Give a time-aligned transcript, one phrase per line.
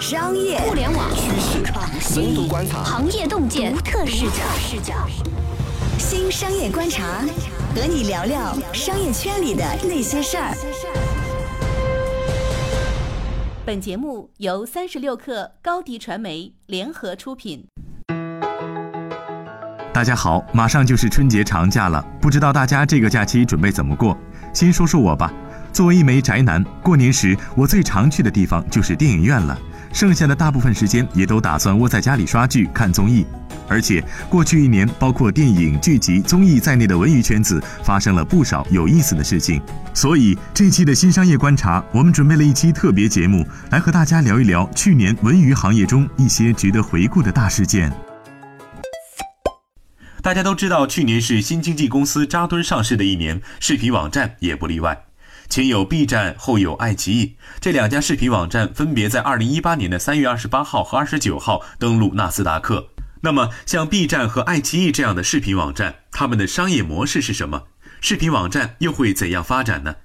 [0.00, 1.62] 商业、互联网、趋势、
[2.00, 4.94] 深度观察、行业洞见、独特视角、视角，
[5.98, 7.04] 新商业观察，
[7.74, 10.56] 和你聊聊商业圈里的那些事儿。
[13.66, 17.66] 本节目由三十六氪高低传媒联合出品。
[19.92, 24.16] 大家好，马上就是春节长假了，不知道大家这个假期准备怎么过？
[24.54, 25.30] 先说说我吧，
[25.74, 29.56] 作为一枚宅男，过年时我最常去的地方就是电影院了，
[29.92, 33.26] 剩下的大部分时间也都打算窝在家里刷剧、看综艺。
[33.68, 39.62] 而且过去一年，包括电影、剧集、综艺在内的文娱圈子发生了不少有意思的事情，
[39.94, 47.92] 所以这期的新商业观察，我们准备了一期特别节目，来和大家聊一聊去年文娱行业中一些值得回顾的大事件。
[50.20, 55.09] 大家都知道，去年是新经纪公司扎堆上市的一年，视频网站也不例外。
[55.50, 62.86] 前有 B 站，后有爱奇艺，这两家视频网站分别在二零一八年的三月二十八号和二十九号登陆纳斯达克。
[63.22, 67.64] 那么，像 B 站和爱奇艺这样的视频网站，他们的商业模式是什么？
[68.00, 69.96] 视频网站又会怎样发展呢？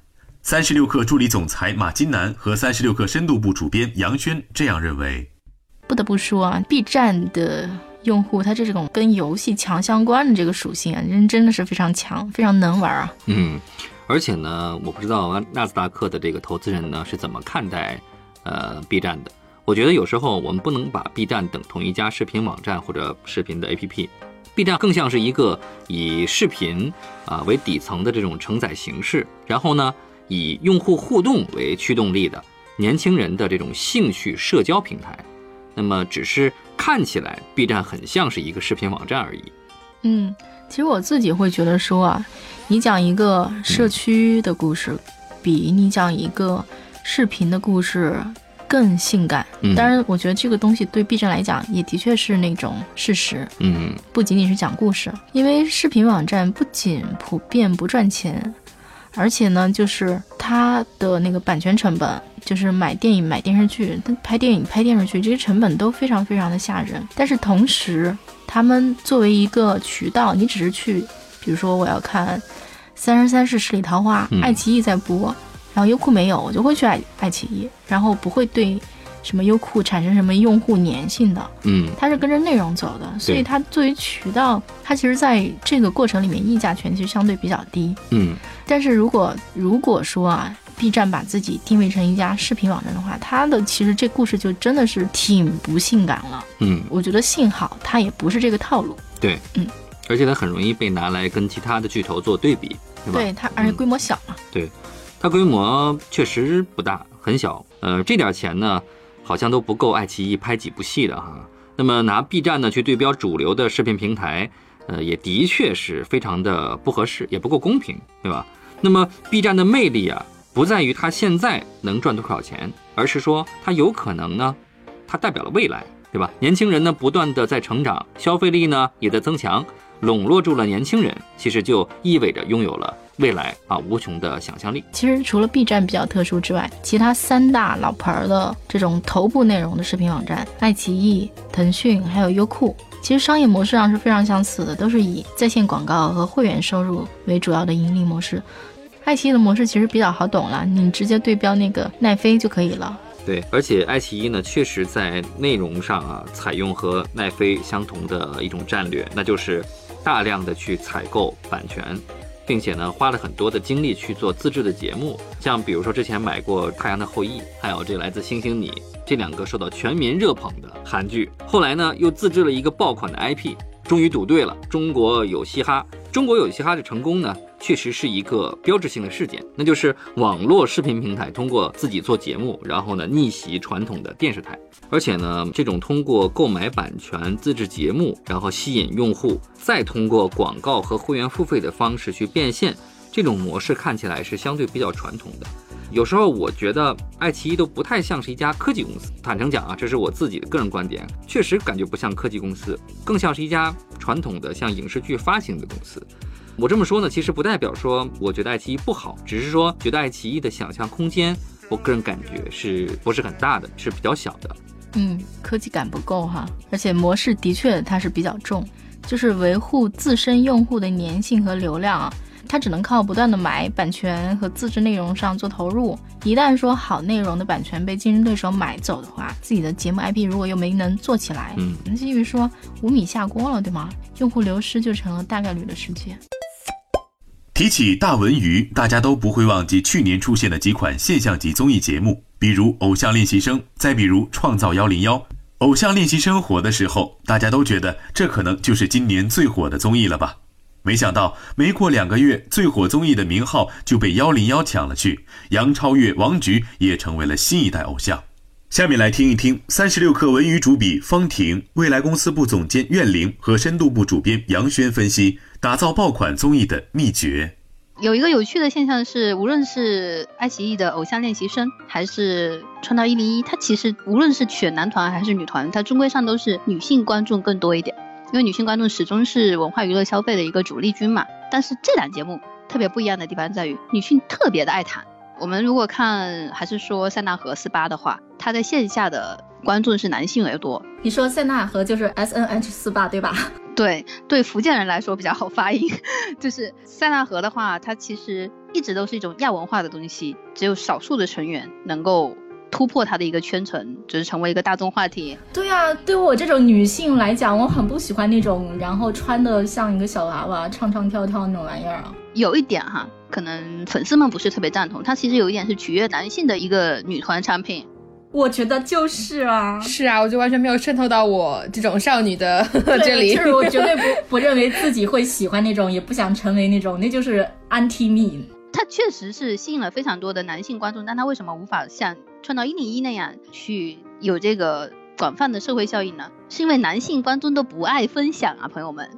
[0.42, 5.32] 三十六氪助理总裁马金南和三十六氪深度部主编杨轩这样认为。
[5.88, 7.70] 不得不说啊，B 站的
[8.02, 13.14] 用户他这种跟游戏强相关的这个属性啊，人真的是非常强，非常能玩啊。
[13.28, 13.60] 嗯，
[14.08, 18.00] 而且呢，我不知道纳斯达克的这个投资人呢是怎么看待
[18.44, 19.32] 呃 B 站的。
[19.66, 26.94] 我觉得有时候我们不能把 B 站等同一家视频网站或者视频的 APP，B 站更像是一个以视频
[27.26, 29.94] 啊为底层的这种承载形式，然后呢
[30.28, 32.44] 以用户互动为驱动力的
[32.78, 35.18] 年轻人的这种兴趣社交平台。
[35.74, 39.52] 那么只是看起来 B 站很像是一个视频网站而已。
[40.04, 40.36] 嗯，
[40.70, 42.26] 其实我自己会觉得说啊，
[42.68, 44.98] 你讲一个社区的故事，
[45.42, 46.64] 比你讲一个
[47.04, 48.16] 视频的故事。
[48.68, 53.48] 更性感，当然，我觉得这个东西对 B 站来讲也的确是那种事实。
[53.60, 58.54] 嗯，不仅仅是讲故事，因为视频网站不仅普遍不赚钱，
[59.16, 67.06] 而且呢，就是它的那个版权成本，就是买电影、买电视剧、拍电影、拍电视剧这些成本都非常非常的吓人。
[67.16, 68.16] 但是同时，
[68.46, 71.00] 他们作为一个渠道，你只是去，
[71.40, 72.38] 比如说我要看
[72.96, 75.34] 《三生三世十里桃花》，爱奇艺在播。
[75.74, 78.80] 然后优酷没有，我就会去爱爱奇艺，然后不会对
[79.26, 81.50] 什么优酷产生什么用户粘性的。
[81.64, 87.94] 嗯，它是跟着内容走的，所以它作为渠道，它其实在这个过程里面议价权其实相对比较低。
[88.12, 88.36] 嗯，
[88.68, 96.46] 但是如果如果说啊，B 站把自己定位成一家视频网站的话，它的其实这故事就真的是挺不性感了。
[96.60, 98.96] 嗯，我觉得幸好它也不是这个套路。
[99.20, 99.66] 对，嗯，
[100.08, 102.70] 而且它很容易被拿来跟其他的巨头做对比，
[103.04, 103.20] 对吧？
[103.20, 104.36] 对它，而且规模小嘛。
[104.52, 104.70] 对。
[105.18, 107.66] 它规模确实不大，很小。
[107.80, 108.80] 呃，这点钱呢，
[109.26, 111.46] 好像都不够爱奇艺拍几部戏的哈。
[111.76, 114.50] 那么拿 B 站呢去对标主流的视频平台，
[114.88, 118.46] 呃，也的确是非常的不合适，也不够公平，对吧？
[118.80, 124.56] 那么 B 站的魅力啊，不在于它现在能赚多少钱，而是说它有可能呢，
[125.08, 126.30] 它代表了未来，对吧？
[126.40, 129.66] 年轻人呢不断的在成长，消费力呢也在增强，
[130.00, 132.96] 笼络住了年轻人，其实就意味着拥有了。
[133.18, 134.84] 未来啊，无穷的想象力。
[134.92, 148.44] 其实除了 B 站比较特殊之外，其他三大老牌儿的这种头部内容的视频网站，爱奇艺、腾讯还有优酷，其实商业模式上是非常相似的，都是以在线广告和会员收入为主要的盈利模式。
[149.06, 153.00] 爱奇艺的模式其实比较好懂了，你直接对标那个奈飞就可以了。
[153.26, 159.64] 对，而且爱奇艺呢，确实在内容上啊，采用和奈飞相同的一种战略，那就是
[160.06, 162.00] 大量的去采购版权。
[162.48, 168.72] 并且呢，花了很多的精力去做自制的节目，像比如说之前买过《太阳的后裔》，还有这来自星星你
[169.04, 171.28] 这两个受到全民热捧的韩剧。
[171.48, 175.84] 后来呢，又自制了一个爆款的 IP，终于赌对了，中国有嘻哈。
[176.16, 177.36] 中国有嘻哈的成功呢？
[177.60, 184.58] 确实是一个标志性的事件，那就是网络视频平台通过自己做节目，然后呢逆袭传统的电视台，
[184.90, 192.74] 而且呢这种通过购买版权自制节目，然后吸引用户，再通过广告和会员付费的方式去变现，
[193.12, 195.46] 这种模式看起来是相对比较传统的。
[195.96, 206.06] 有时候我觉得爱奇艺都不太像是一家科技公司，坦诚讲啊，这是我自己的个人观点，确实感觉不像科技公司，更像是一家传统的像影视剧发行的公司。
[206.58, 211.34] 我这么说呢，其实不代表说我觉得爱奇艺不好，只是说觉得爱奇艺的想象空间，
[211.70, 214.54] 我个人感觉是不是很大的，是比较小的。
[214.96, 218.68] 嗯，科技感不够哈，而且模式的确它是比较重，
[219.08, 222.14] 就是维护自身用户的粘性和流量啊。
[222.56, 226.00] 他只能靠不断的买版权和自制内容上做投入。
[226.24, 232.50] 一旦说好内容的版权被竞争对手买走的话，自己的节目 IP 如果又没能做起来，嗯，那就于说
[232.82, 233.90] 五米下锅了，对吗？
[234.20, 236.18] 用户流失就成了大概率的事件。
[237.54, 245.16] 提起大文娱，大家都不会忘记去年出现的几款现象级综艺节目，比如《偶像练习生》，再比如《创造幺零幺》。
[245.58, 250.38] 《偶像练习生》火的时候，大家都觉得这可能就是今年最火的综艺了吧？
[250.86, 258.24] 没想到没过两个月，最火综艺的名号就被幺零幺抢了去，杨超越、王菊也成为了新一代偶像。
[258.70, 265.40] 下面来听一听三十六氪文娱主笔方婷、未来公司部总监苑玲和深度部主编杨轩分析。
[265.62, 267.58] 打造爆款综艺的秘诀，
[268.00, 277.96] 有一个有趣的现象是，无论是爱奇艺的《偶像练习生》，还是《创造一零一》，它其实无论是选男团还是女团，它终归上都是女性观众更多一点，
[278.36, 281.26] 因为女性观众始终是文化娱乐消费的一个主力军嘛。
[281.50, 282.38] 但是这档节目
[282.68, 285.06] 特别不一样的地方在于，女性特别的爱谈。
[285.40, 290.84] 我们如果看还是说塞纳河四八的话，它在线下的观众是男性为多。
[291.02, 293.34] 你说塞纳河就是 S N H 四八对吧？
[293.74, 295.90] 对 对，福建人来说比较好发音，
[296.38, 302.36] 就是塞纳河的话，它其实一直都是一种亚文化的东西，只有少数的成员能够
[302.72, 305.38] 突破它的一个圈层，就是成为一个大众话题。
[305.54, 312.14] 对啊，对我这种女性来讲，我很不喜欢那种然后穿的像一个小娃娃，唱唱跳跳那种玩意儿啊。
[312.34, 317.86] 有一点哈，可能粉丝们不是特别赞同，它其实有一点是取悦男性的一个女团产品。
[318.32, 322.68] 我觉得就是啊，是啊，我就完全没有渗透到我这种少女的
[323.06, 323.34] 这里。
[323.34, 328.44] 就是我绝对不不认为自己会喜欢那种，也不想成为那种，那就是 anti me。
[328.74, 332.14] 它确实是吸引了非常多的男性观众，但它为什么无法像
[332.46, 336.32] 创造一零一那样去有这个广泛的社会效应呢？
[336.48, 339.10] 是因为男性观众都不爱分享啊，朋友们。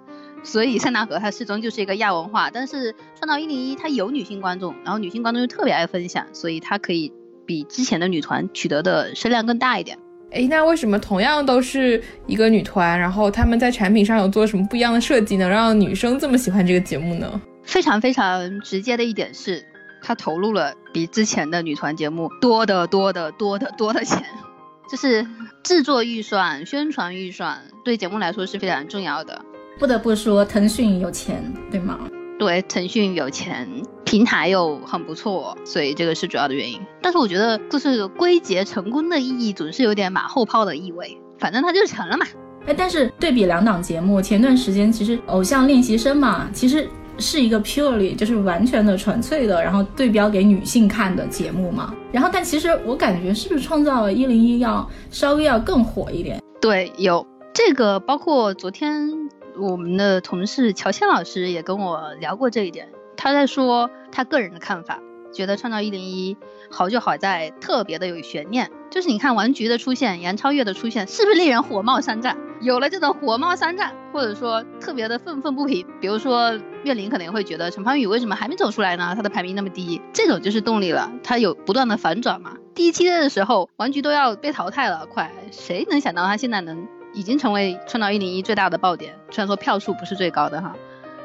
[0.44, 7.12] 所以塞纳河它始终就是一个亚文化，但是创造一零一它有女性观众，然后女性观众又特别爱分享，所以它可以。
[7.48, 9.98] 比之前的女团取得的声量更大一点。
[10.32, 17.42] 哎，那为什么同样都是一个女团，然后他们在产品上有做什么不一样的设计，能让女生这么喜欢这个节目呢？
[17.64, 19.64] 非常非常直接的一点是，
[20.08, 24.24] 他投入了比之前的女团节目多得多的多的多的钱，
[24.90, 25.28] 就是
[25.64, 29.44] 制作预算、宣传预算对节目来说是非常重要的。
[29.78, 32.00] 不得不说，腾讯有钱，对吗？
[32.40, 33.68] 对，腾讯有钱，
[34.06, 36.80] 平台又很不错，所以这个是主要的原因。
[37.02, 41.22] 但是我觉得，就是归结成功的意义，总是有点马后炮的意味。
[41.38, 42.26] 反正它就成了嘛。
[42.66, 46.88] 哎，但是对比两档节目，前段时间其实《偶像练习生》嘛，其实
[47.20, 51.94] 是一个 purely 就是完全的纯粹的，然后对标给女性看的节目嘛。
[52.12, 56.42] 然后，但其实我感觉是不是创造了一零一要稍微要更火一点？
[56.62, 59.28] 对，有这个，包括昨天。
[59.60, 65.00] 我们的同事乔迁老师也跟我聊过这一点，他在说他个人的看法，
[65.32, 66.36] 觉得创造一零一
[66.70, 72.38] 好就好在特别的有悬念，就是你看王菊的出现，杨超越的出现，是不是令人火冒三丈？
[72.60, 79.14] 有了这种火冒三丈，或者说特别的愤愤不平，比如说岳林可能会觉得陈芳宇为什么还没走出来呢？
[79.16, 82.58] 他的排名那么低，这种就是动力了，他有不断的反转嘛。
[82.74, 86.88] 第一期的时候，王菊都要被淘汰了，快，谁能想到他现在能？
[87.14, 90.76] 已经成为创造一零一最大的爆点，虽然说票数不是最高的哈，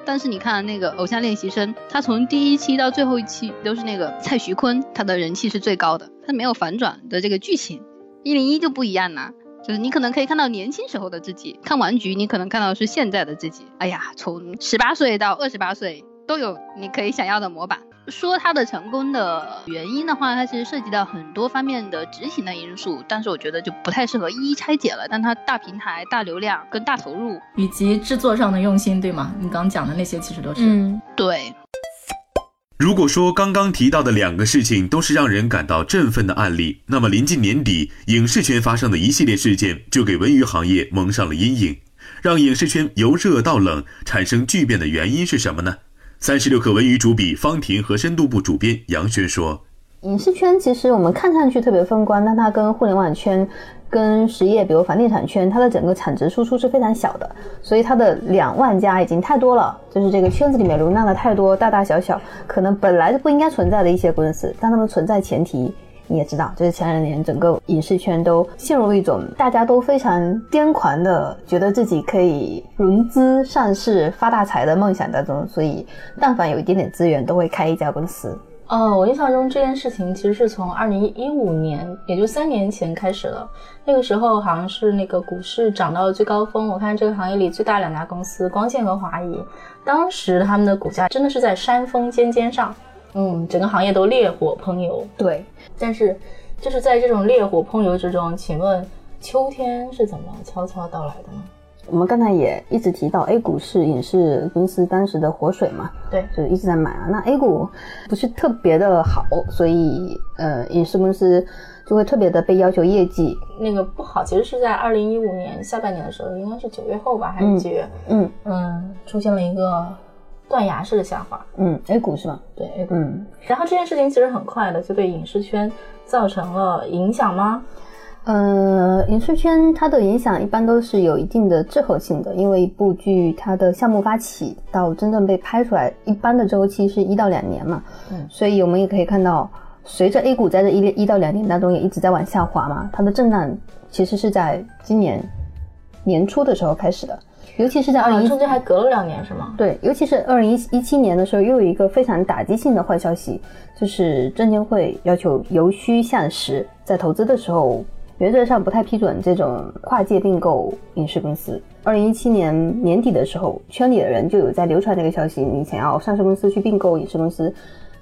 [0.04, 7.82] 但是你看那个偶像练习生，他从第一期到最后一期都是那个蔡徐坤，他的人气是最高的，他没有反转的这个剧情，
[8.24, 9.32] 一零一就不一样啦，
[9.66, 17.78] 就是你可能可以看到年轻时候的自己，看完局你可能看到是现在的自己，哎呀，从十八岁到二十八岁都有你可以想要的模板。
[18.08, 25.06] 说它的成功的原因的话，它其实涉及到很多方面的执行的因素，但是我觉得就不太适合一一拆解了。
[25.08, 29.32] 但它大平台、大流量跟大投入，以及制作上的用心，对吗？
[29.38, 30.62] 你刚讲的那些其实都是。
[30.64, 31.54] 嗯，对。
[32.78, 41.78] 如果说刚刚提到的两个事情都是让人感到振奋的案例，那么临近年底，影视圈发生的一系列事件就给文娱行业蒙上了阴影。
[42.20, 45.76] 让影视圈由热到冷产生巨变的原因是什么呢？
[46.22, 49.60] 三十六氪文娱主笔方婷和深度部主编杨轩说
[50.02, 53.44] ：“影视圈其实我们看上去特别风光，但它跟互联网圈、
[53.90, 57.28] 跟实业，比如房地产圈，它的整个产值输出是非常小的。
[57.60, 65.74] 所以它的两万家已经太多了，就是这个圈子里面容纳了太多大大小小，可能本来就不应该存在的一些公司，但它们存在前提。”
[66.12, 75.48] 你也知道，就是前两年整个影视圈都陷入一种大家都非常癫狂的，觉得自己可以融资上市发大财的梦想当中。
[75.48, 75.86] 所以，
[76.20, 78.38] 但凡有一点点资源，都会开一家公司。
[78.68, 83.50] 哦，我印象中这件事情其实是从二零一五年，也就三年前开始了。
[83.84, 89.42] 那个时候好像是那个股市涨到了最高峰，我看这个行业里最大两家公司光线和华谊，
[89.82, 92.74] 当时他们的股价真的是在山峰尖尖上，
[93.14, 95.06] 嗯，整个行业都烈火烹油。
[95.16, 95.44] 对，
[95.78, 96.18] 但是
[96.60, 98.86] 就是在这种烈火烹油之中，请问
[99.20, 101.42] 秋天是怎么悄悄到来的呢？
[101.88, 107.08] 我们刚才也一直提到 A 股是影视公司当时的活水嘛，对，就一直在买啊。
[107.10, 107.68] 那 A 股
[108.08, 111.44] 不是特别的好，所以呃，影视公司
[111.84, 113.36] 就会特别的被要求业绩。
[113.58, 117.84] 那个不好，其实是在二零一五年下半年的时候，应该是九月后吧，还是几月？
[118.08, 119.84] 嗯嗯，出现了一个
[120.52, 121.40] 断崖式的下滑。
[121.56, 122.38] 嗯，A 股是吧？
[122.54, 122.94] 对，A 股。
[122.94, 125.72] 嗯，然后这件事情其实很快的就对影视圈
[126.04, 127.62] 造成了影响吗？
[128.24, 137.82] 呃，影视圈它的影响一般都是有一定的滞后性的，因为一部剧它的项目发起到真正被拍出来，一般的周期是一到两年嘛。
[138.12, 139.50] 嗯，所以我们也可以看到，
[139.84, 143.50] 随着 A 股在这一一到两年当中也一直在往下滑嘛，它的震荡
[143.90, 145.18] 其实是在今年
[146.04, 147.18] 年初的时候开始的，
[147.56, 149.54] 尤其是在二零一中间还隔了两年是吗？
[149.56, 153.40] 对，尤其是二零一一七年的时候，又有一个非常打击性的坏消息，
[153.78, 157.84] 就是证监会要求由虚向实，在投资的时候。
[158.18, 161.60] 原则上不太批准这种跨界并购影视公司。
[161.82, 167.52] 二零一七年年底的时候，圈里的人就有在流传这个消息：你想要上市公司去并购影视公司，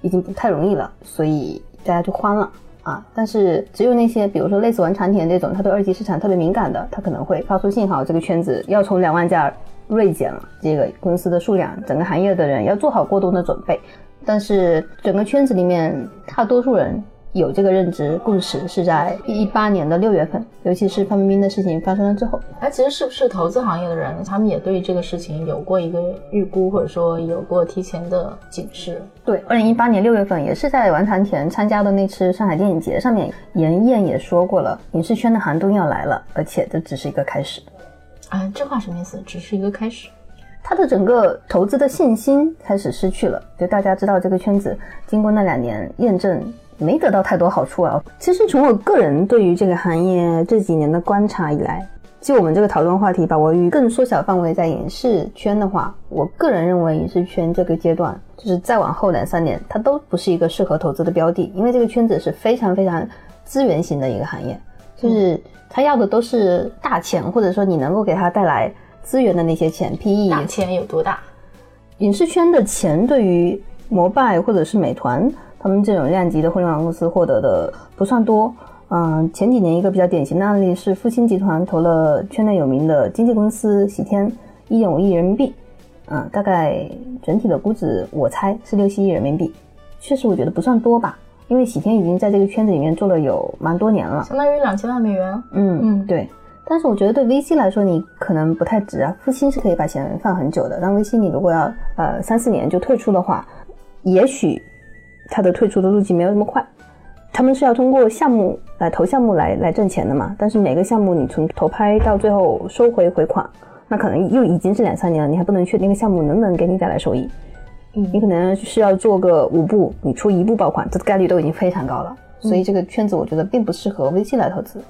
[0.03, 2.51] 已经不太容易了，所以大家就慌了
[2.83, 3.05] 啊。
[3.15, 9.53] 但是只有那些，比如说类似王长田这种，他对二级市场特别敏感的，他可能会发出信号，这个圈子要从两万家
[9.89, 13.79] 锐减了，这个公司的数量，整个行业的人要做好过冬的准备。
[14.25, 17.03] 但是整个圈子里面，大多数人。
[17.33, 22.41] 有这个认知共识是在一八年的六月份，尤其是范冰冰的事情发生了之后。
[22.59, 29.01] 哎，其实是不是投资行业的人，他们也对这个事情有过一个预估，或者说有过提前的警示？
[29.25, 37.63] 对，二零一八年六月份也是在王长田参加的那次上海电影节上面，严燕也说过了，影视圈的寒冬要来了，而且这只是一个开始。
[38.31, 39.23] 啊，这话什么意思？
[39.25, 40.09] 只是一个开始？
[40.65, 43.41] 他的整个投资的信心开始失去了。
[43.57, 46.43] 就大家知道这个圈子，经过那两年验证。
[46.81, 48.03] 没得到太多好处啊。
[48.19, 51.87] 其实从我个人对于这个行业这几年的观察以来，
[52.21, 63.07] 就我们这个讨论话题，把我与更缩小范围在影视圈的话，我个人认为影视圈这个阶段，就是再往后两三年，它都不是一个适合投资的标的，因为这个圈子是非常非常
[63.45, 64.59] 资源型的一个行业，
[64.97, 68.71] 就是他要的都是大钱，或者说你能够给他带来
[69.03, 69.97] 资源的那些钱。
[69.97, 71.19] PE 大钱有多大？
[71.99, 75.31] 影视圈的钱对于摩拜或者是美团。
[75.63, 78.53] 他们这种量级的互联网公司获得的不算多，
[78.89, 84.33] 嗯，前几年一个比较典型的案例是复星集团投了圈内有名的经纪公司喜天
[84.69, 85.55] 一点五亿人民币，
[86.09, 86.91] 嗯，大概
[87.23, 89.53] 整体的估值我猜是六七亿人民币，
[90.01, 96.27] 确实我觉得不算多吧，因为喜天已经在这个圈子里面做了有蛮多年了，相当于两千万美元，嗯嗯，对，
[96.65, 103.47] 但是我觉得对 VC 来说你可能不太值啊，复星是可以把钱放很久的，但 VC 你如果要呃三四年就退出的话，
[104.05, 104.59] 也许。
[105.31, 106.63] 它的退出的路径没有那么快，
[107.33, 110.35] 他们是要通过项目来投项目来来挣钱的嘛？
[110.37, 113.49] 但是每个项目你从投拍到最后收回回款，
[113.89, 117.29] 那可能又已经是两三年了，你还不能确定那个项目能不能给你带来收益。
[117.95, 122.17] 嗯，你可能是要做个五步，你出一步爆款，这个概率都已经非常高了。
[122.41, 124.81] 所以这个圈子我觉得并不适合 VC 来投资。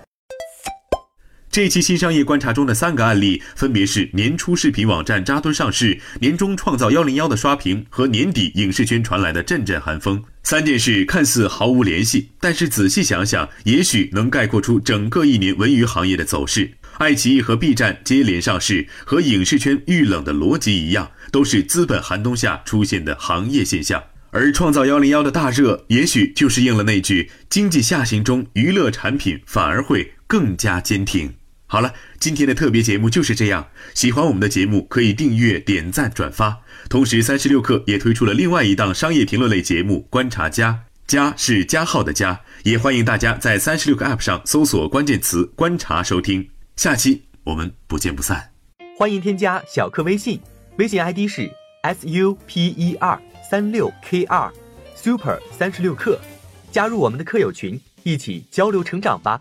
[1.52, 10.22] 这期新商业观察中的三个案例，分别是年初视频网站扎堆上市，年终创造幺零幺的刷屏，和年底影视圈传来的阵阵寒风。
[10.44, 16.70] 三件事看似毫无联系，但是仔细想想，也许能概括出整个一年文娱行业的走势。
[16.98, 24.00] 爱奇艺和 B 站接连上市，和影视圈遇冷的逻辑一样，都是资本寒冬下出现的行业现象。
[24.30, 31.34] 而创造幺零幺的大热，也许就是应了那句：经济下行中，娱乐产品反而会更加坚挺。
[31.72, 33.68] 好了，今天的特别节目就是这样。
[33.94, 36.62] 喜欢我们的节目，可以订阅、点赞、转发。
[36.88, 40.72] 同时，三十六氪也推出了另外一档商业评论类节目《观察家》，
[41.06, 46.50] 加是加号的加，也欢迎大家在三十六氪 App 上搜索关键词“观察”收听。
[46.74, 48.50] 下期我们不见不散。
[48.98, 50.40] 欢迎添加小课微信，
[50.76, 51.48] 微信 ID 是
[51.82, 54.52] s u p e r 三六 k 二
[54.96, 56.18] super 三十六氪，
[56.72, 59.40] 加入我们的课友群，一起交流成长吧。